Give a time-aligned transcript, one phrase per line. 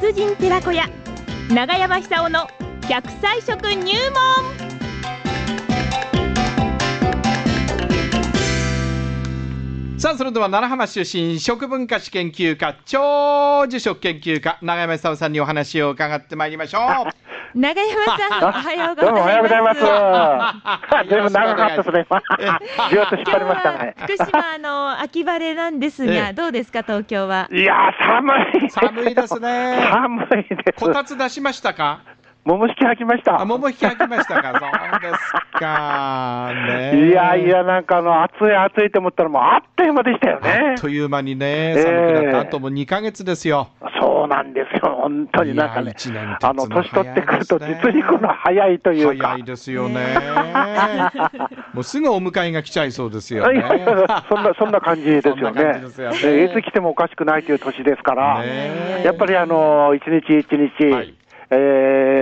[0.00, 0.88] 達人寺子屋。
[1.50, 2.48] 長山久夫の
[2.88, 4.60] 100歳食入門。
[9.98, 19.80] さあそれでは奈良浜出身食文化史研究家長寿食研究家永山久夫さんにお話を伺ってまいりましょう長山さんおはようございます どうもおはようございます。
[21.10, 22.06] 随分長かったですね。
[22.90, 23.94] ぎゅっと引っ張りましたね。
[23.98, 27.48] 福島の秋晴れなんですが、ええどうですか東京は？
[27.50, 28.70] いやー、寒い。
[28.70, 30.84] 寒いですね寒いです。
[30.84, 32.00] こたつ出しましたか？
[32.44, 33.40] 桃引き履きました。
[33.40, 40.80] あ桃引き開きましたかそうですかねいやいや、なんかあの、暑い暑いと思ったらもうあっという間でしたよあねっ。
[40.80, 43.68] という間にねええ寒くなったあとも2ヶ月ですよ
[44.00, 44.96] そうなんですよ。
[45.02, 46.42] 本当になんかね一年経つ。
[46.42, 49.28] のあの、年取ってくると実にこの早いというか。
[49.28, 50.00] 早いですよね
[51.74, 53.62] もうすぐお迎えが来ちゃいそうですよね
[54.28, 56.18] そんな、そんな感じですよねよね。
[56.24, 61.14] えいつ来てもおかしくないという年ですから、ねえやっぱりあの、一日一日、はい
[61.50, 61.54] え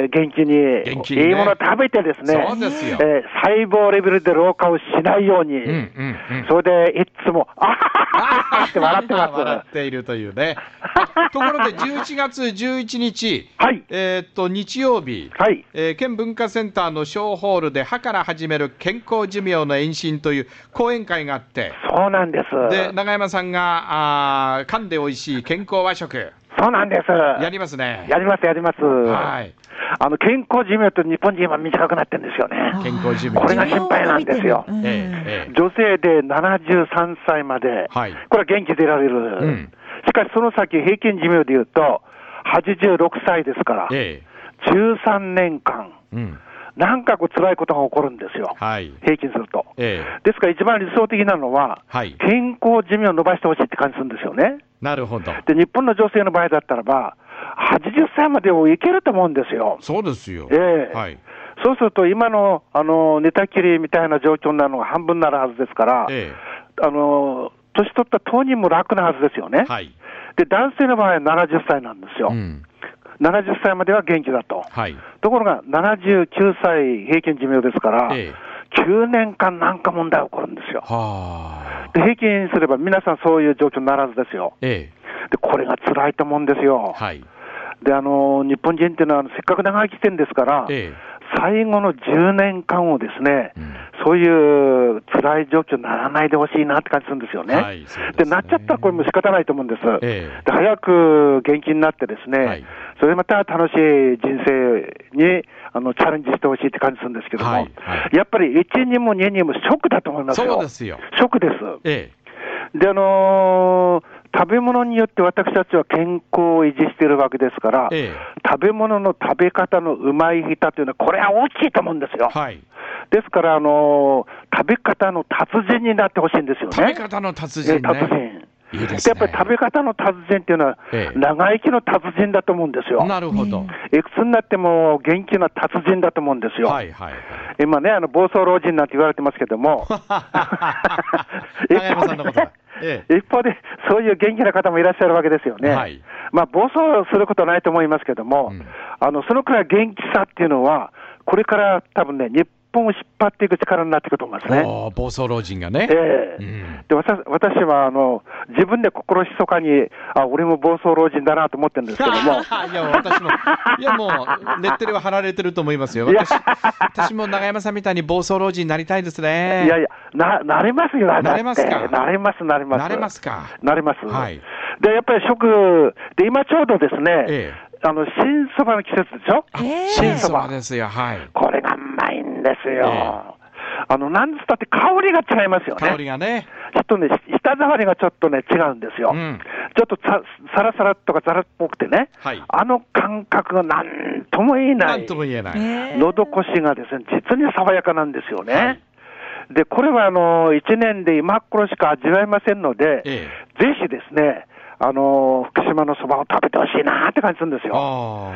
[0.06, 1.28] ー元気に、元気にね。
[1.28, 2.98] いいもの食べてですね、そうですよ。
[3.00, 6.46] えー細胞レベルで老化をしないように、うんうんうん。
[6.48, 9.32] それでいっつも、あはははって笑ってます。
[9.34, 10.56] 笑っているというね。
[11.32, 13.82] ところで11月11日、はい。
[13.90, 15.64] えーっと日曜日、はい。
[15.74, 22.68] えー県文化センターの小ホールで歯から始める健康寿命の延伸という講演会があって、そうなんです。
[22.70, 27.10] で永山さんがあー噛んで美味しい健康和食そうなんです。
[27.10, 28.06] やりますね。
[28.08, 28.82] やります、やります。
[28.82, 29.54] はい。
[30.00, 32.56] あの、健康寿命って日本人は短くなってるんですよね。
[32.82, 33.40] 健康寿命。
[33.40, 39.72] これが心配なんですよ女性で73歳まで、はいこれは元気でいられる、ん
[40.06, 42.02] しかしその先、平均寿命でいうと、
[42.44, 44.22] 86歳ですから、え
[44.66, 46.38] 13年間、えうん。
[46.76, 48.92] なんかこう辛いことが起こるんですよ、はい。
[49.02, 49.66] 平均すると。
[49.76, 54.58] ええですから一番理想的なのは、はい健康寿命を伸ばしてほしいって感じするんですよね。
[54.80, 55.32] なるほど。
[55.46, 57.16] で、日本の女性の場合だったらば、
[57.58, 59.78] 80歳までをいけると思うんですよ。
[59.80, 60.48] そうですよ。
[60.50, 61.18] ええはい。
[61.64, 66.32] そうすると、今のあの寝たきりみたいな状況になるのが半分になるはずですから、え
[66.80, 69.64] あの年取った当人も楽なはずですよね。
[69.68, 69.92] えはい。
[70.36, 72.28] で、男性の場合は70歳なんですよ。
[72.30, 72.62] うん。
[73.20, 74.64] 70歳までは元気だと。
[74.68, 74.96] はい。
[75.20, 78.32] ところが、79歳平均寿命ですから、え
[78.76, 80.82] 9年間なんか問題起こるんですよ。
[80.84, 81.90] はあ。
[81.94, 84.54] で、平均すれば皆さんそういう状況にならずですよ。
[84.60, 84.90] え
[85.30, 87.04] で、これが辛いと思うんですよえ。
[87.04, 87.24] はい。
[87.82, 90.92] で、あの、日本人っていうのは、せっかく長生きしてるんですから、え
[91.36, 93.74] 最後の10年間をですね、うん
[94.04, 97.54] そういう辛い状況にならないでほしいなって感じするんですよね。
[97.54, 99.80] はいですねでなっちゃったらこれも仕方ないと思うんです。
[100.02, 102.64] ええで早く元気になってですね、はい
[103.00, 110.52] それでまた楽しい人生にあのチャレンジしてほしいって感じするんですけども、はいはいやっぱり1にも2にもショックだと思いえますよ。
[110.54, 110.98] そうですよ。
[111.16, 111.54] ショックです。
[111.84, 112.10] え
[112.74, 122.30] で、あのー食べ物によって私たちは健康を維持しているわけですから、ええ食べ物の食べ方のうまい下手というのは、これは大きいと思うんですよ。
[122.34, 122.60] えはい。
[123.10, 126.74] ですから、あのー食べ方の達人になってほしいんですよね。
[126.74, 127.78] 食べ方の達人ね。
[127.78, 128.16] え達人。
[128.72, 128.98] いいね。
[129.06, 133.04] やっぱり食べ方の達人っていうのは、ええ長生きの達人だと思うんですよ。
[133.04, 133.66] なるほど。
[133.92, 136.68] いくつになっても元気な達人だと思うんですよ。
[136.68, 137.20] はいはいはい。
[137.60, 139.86] 今ね、あの暴走老人なんて言われてますけども、
[141.68, 142.52] 長山さんのことだ。
[142.82, 143.16] ええ。
[143.16, 143.56] 一方で、
[143.90, 145.70] そういう元気な方もいらっしゃるわけですよね。
[145.70, 146.02] はい。
[146.32, 146.78] まあ、暴走
[147.12, 148.66] することはないと思いますけども、うん。
[149.00, 150.92] あのそのくらい元気さっていうのは、
[151.24, 154.62] これから多分ね、日本を引っ張っていく力になっていくと思いますね。
[154.94, 155.88] 暴走老人がね。
[155.90, 155.94] え
[156.40, 159.68] えうんで私私はあの自分で心ひそかに、
[160.14, 162.16] あ俺も暴走老人だなと思ってるんですけども、
[162.72, 163.28] いや、私も、
[163.78, 166.06] いや、もう、レッテルは貼られてると思いますよ。
[166.06, 166.30] 私、
[166.80, 169.64] 私も長山さんみたいに暴走老人になりたいですね。
[169.66, 171.88] いやいや、ななれますよ、なれますか？
[171.88, 172.82] なれます、なれます。
[172.82, 173.42] なれますか？
[173.62, 174.06] なれます。
[174.06, 174.40] はい
[174.80, 177.52] で、やっぱり食、で、今ちょうどですね、え
[177.82, 179.44] あの、新そばの季節でしょ？
[179.52, 181.18] あええ新そばばですよ、はい。
[181.34, 181.76] これが
[182.54, 183.34] ですよ。
[183.34, 183.38] え
[183.88, 185.88] あの、なんつったって香りが違いますよね。
[185.88, 186.46] 香りがね。
[186.74, 189.12] ちょっとね、舌触りがちょっとね、違うんですよ。
[189.14, 189.40] うん
[189.76, 190.22] ちょっとさ
[190.56, 194.86] サラサラとかザラっぽくてね、はいあの感覚がなんとも言えな。
[194.86, 195.60] ないんとも言えない。
[195.60, 198.54] ええ喉越しがですね、実に爽やかなんですよね。
[198.54, 198.80] はい
[199.50, 203.28] で、これはあの、1年で今頃しか味わえませんので、え
[203.58, 204.46] ぜひですね、
[204.78, 207.72] あの、福島のそばを食べてほしいなって感じするんですよ。
[207.74, 208.32] あ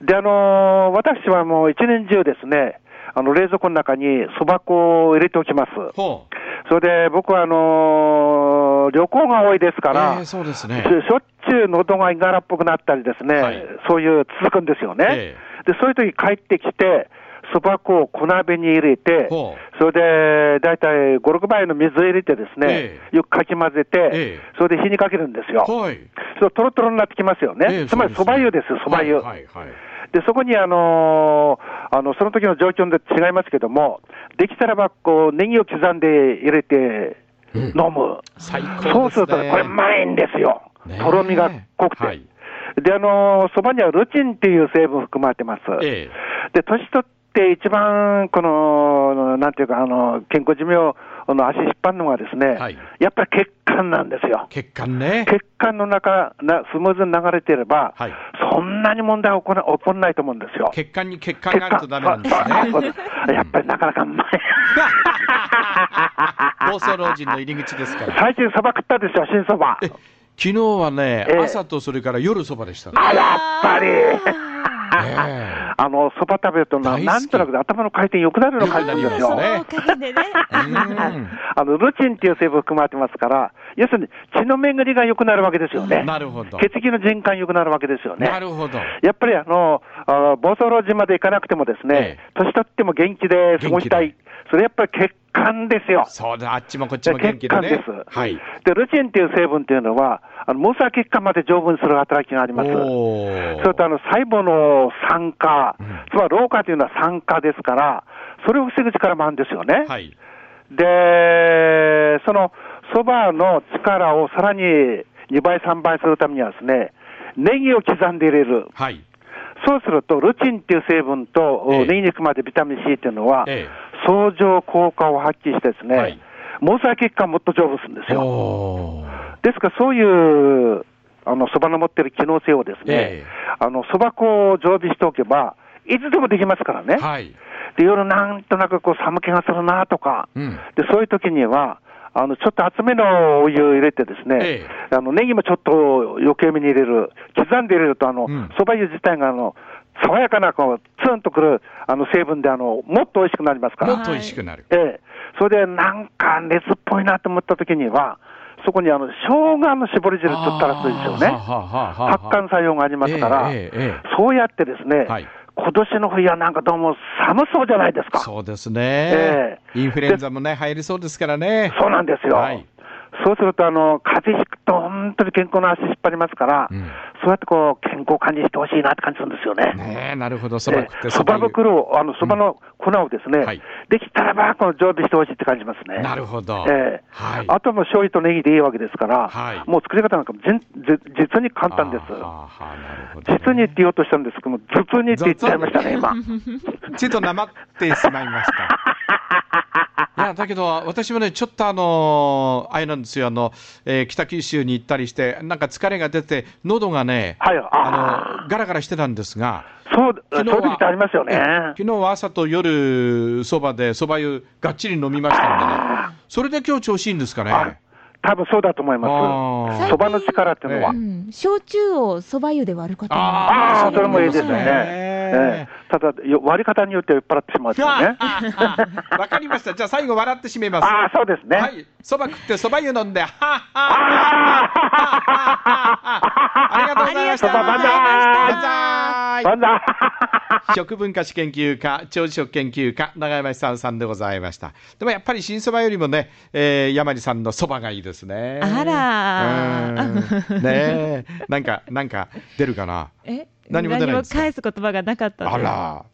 [0.00, 2.80] で、あの、私はもう一年中ですね、
[3.14, 5.70] あの、冷蔵庫の中にそば粉を入れておきます。
[5.76, 5.92] あ。
[5.94, 6.34] ほう。
[6.68, 15.06] それで僕はあの旅行が多いですから、ええそうですねししょっちゅう喉がいがらっぽくなったりですね、はいそういう続くんですよね。
[15.10, 17.08] えで、そういう時帰ってきて、
[17.54, 25.60] そば粉を小鍋に入れてほ、それで大体5、6倍の水を入れてですね、えよくかき混ぜて、ええそれで火にかけるんですよ。
[25.60, 26.00] はい。
[26.40, 27.66] そうトロトロになってきますよね。
[27.70, 29.14] ええつまりそば湯ですよ、そば湯。
[29.14, 29.66] はいはいはい。
[30.12, 34.00] で、そこにあのーあの、その時の状況で違いますけども、
[34.36, 37.16] できたらば、こう、ネギを刻んで入れて
[37.54, 38.18] 飲む。
[38.36, 38.92] 最高ですね。
[38.92, 40.62] そうするとね、これうまいんですよ
[40.98, 42.04] とろみが濃くて。
[42.04, 42.22] はい
[42.82, 45.62] で、あのーそばにはルチンっていう成分含まれてます。
[45.82, 46.10] え
[46.52, 50.94] で、年取って一番、この、なんていうか、あの、健康寿命
[51.32, 54.46] の足引っ張るのがですね、はいやっぱり血管なんですよ。
[54.50, 55.26] 血管ね。
[55.28, 58.12] 血管の中、なスムーズに流れていれば、はい
[58.52, 60.70] そんなに問題は起こら起こらないと思うんですよ。
[60.72, 62.40] 血管に血管があるとダメなんですね。
[63.34, 64.26] やっぱりなかなかうまい。
[66.70, 68.14] 暴走老人の入り口ですから。
[68.18, 69.78] 最近そば食ったでしょ、新そば。
[69.82, 69.88] え
[70.36, 72.96] 昨日はね、ええ朝とそれから夜そばでしたね。
[73.00, 73.86] あ、やっぱり。
[75.06, 79.34] えあの、そば食べるとな、んとなく頭の回転良くなるの感じるんですよ。
[79.36, 80.22] ねそうかけてね。
[80.52, 86.02] うんあの、ルチンっていう成分含まれてますから、要するに血の巡りが良くなるわけですよね。
[86.04, 86.58] なるほど。
[86.58, 88.28] 血液の循環良くなるわけですよね。
[88.28, 88.78] なるほど。
[89.02, 94.14] やっぱりあの、あ暴走老人まで行かなくてもですね、え年取っても元気で過ごしたい。
[94.50, 96.04] それやっぱり血管ですよ。
[96.06, 97.68] そうだ、あっちもこっちも元気でね。
[97.68, 98.18] 血管です。
[98.18, 98.40] はい。
[98.64, 102.70] で、ルチンっていう成分っていうのは、あの、毛細血管まで丈夫にする働きがあります。
[102.70, 103.26] お
[103.62, 108.04] それとあの細胞の酸化、うんつまり老化というのは酸化ですから、
[108.46, 109.86] それを防ぐ力もあるんですよね。
[109.88, 110.16] はい。
[110.70, 112.52] で、その
[112.94, 114.62] そばの力をさらに
[115.30, 116.92] 2倍、3倍するためにはですね、
[117.36, 118.68] ネギを刻んで入れる。
[118.74, 119.00] はい。
[119.66, 123.66] そうすると、ルチンっていう成分と、ええネギ肉までビタミン C っていうのは、え
[124.06, 126.20] 相乗効果を発揮してですね、はい
[126.60, 128.14] 毛細血管もっと丈夫するんですえ。
[128.14, 129.04] よ。
[129.42, 130.84] ですから、そういう、
[131.24, 133.26] あの、そばの持ってる機能性をですねええ、
[133.58, 135.56] あの、そば粉を常備しておけば、
[135.86, 136.96] いつでもできますからね。
[136.96, 137.34] はい。
[137.76, 140.58] で、夜なんとなくこう寒気がするなとか、うん。
[140.76, 141.80] で、そういう時には、
[142.14, 147.10] あの、ちょっと厚めのお湯を入れてですね、えあの、ネギもちょっと余計めに入れる。
[147.36, 149.56] 刻んで入れると、あのうん、そば湯自体が、あの、
[150.02, 153.96] 爽やかな、こう、ツンとくる、あの、成分で、あの、もっと美味しくなりますから。
[153.96, 154.64] もっと美味しくなる。
[154.70, 155.00] ええ。
[155.38, 158.18] それで、なんか熱っぽいなと思った時には、
[158.64, 161.26] そこにあの、生姜の絞り汁取ったらするんですよね。
[161.36, 166.96] 発汗作用がありますから、えええええそうやってですね、はい今年の冬はなんかどうも
[167.28, 168.18] 寒そうじゃないですか。
[168.18, 171.72] そうですね、えインフルエンザもね、入りそうですからね。
[171.78, 172.36] そうなんですよ。
[172.38, 172.66] はい
[173.24, 176.90] そうすると、あの、風邪ひくと本当に健康の足引っ張りますから、うん
[177.24, 179.72] そうやってこう、健康管理してほしいなって感じするんですよね。
[179.72, 186.02] ねえ、なるほど、そばえ食ってえそば湯袋を、あの、そばの粉をですね、はいできたらば、この常備してほしいって感じますね。
[186.02, 186.64] なるほど。
[186.68, 187.44] ええはい。
[187.48, 192.02] あとはもう醤油とネギでいいわけですから、はいもう作り方なんかも全ぜ実に簡単です。
[192.10, 196.14] ああなるほどね実にって言おうとしたんですけども、頭痛にって言っちゃいましたね、今。
[196.96, 197.48] ちょっとなまっ
[197.78, 199.63] てしまいました。
[200.16, 203.52] いや、だけど、私もね、ちょっとあのあれなんですよ、あの、
[203.84, 211.34] えー北九州に行ったりして、なんか疲れが出て、喉がね、はいああの、ガラガラしてたんですが、そう、昨日はありますよね。
[211.34, 211.38] え
[211.76, 217.80] 昨日は朝と夜、そばで、そば湯、がっちり飲みましたんでね、それで今日調子いいんですかあね。
[218.22, 219.88] 多分そうだと思います。
[219.90, 220.92] そばの力っていうのは。
[220.94, 225.03] えうん、焼酎をそば湯で割ることもああ、それもいいですよね。
[225.32, 228.16] ねええただ、よ割り方によって酔っ払ってしまうんですよね。
[229.18, 229.74] わかりました。
[229.74, 230.84] じゃあ最後笑って締めます。
[230.84, 231.56] ああ、そうですね。
[231.56, 231.86] はい。
[232.02, 233.90] そば食ってそば湯飲んで、はっはっは
[234.64, 234.68] っ
[235.64, 236.20] は
[236.70, 237.46] ありがとうございました。
[237.48, 239.60] そば万歳万歳万
[240.66, 244.72] 歳食文化史研究家、長寿食研究家、長山久夫さんでございました。
[244.98, 248.60] でもやっぱり新そばよりもね、えー山地さんのそばがいいですね。
[248.62, 250.08] あらう
[250.58, 251.24] んねえ。
[251.48, 252.28] なんか、なんか
[252.58, 253.08] 出るかな？
[253.24, 253.46] え？
[253.70, 254.38] 何も出ないんですか？
[254.40, 256.06] 返す言葉がなかったあら。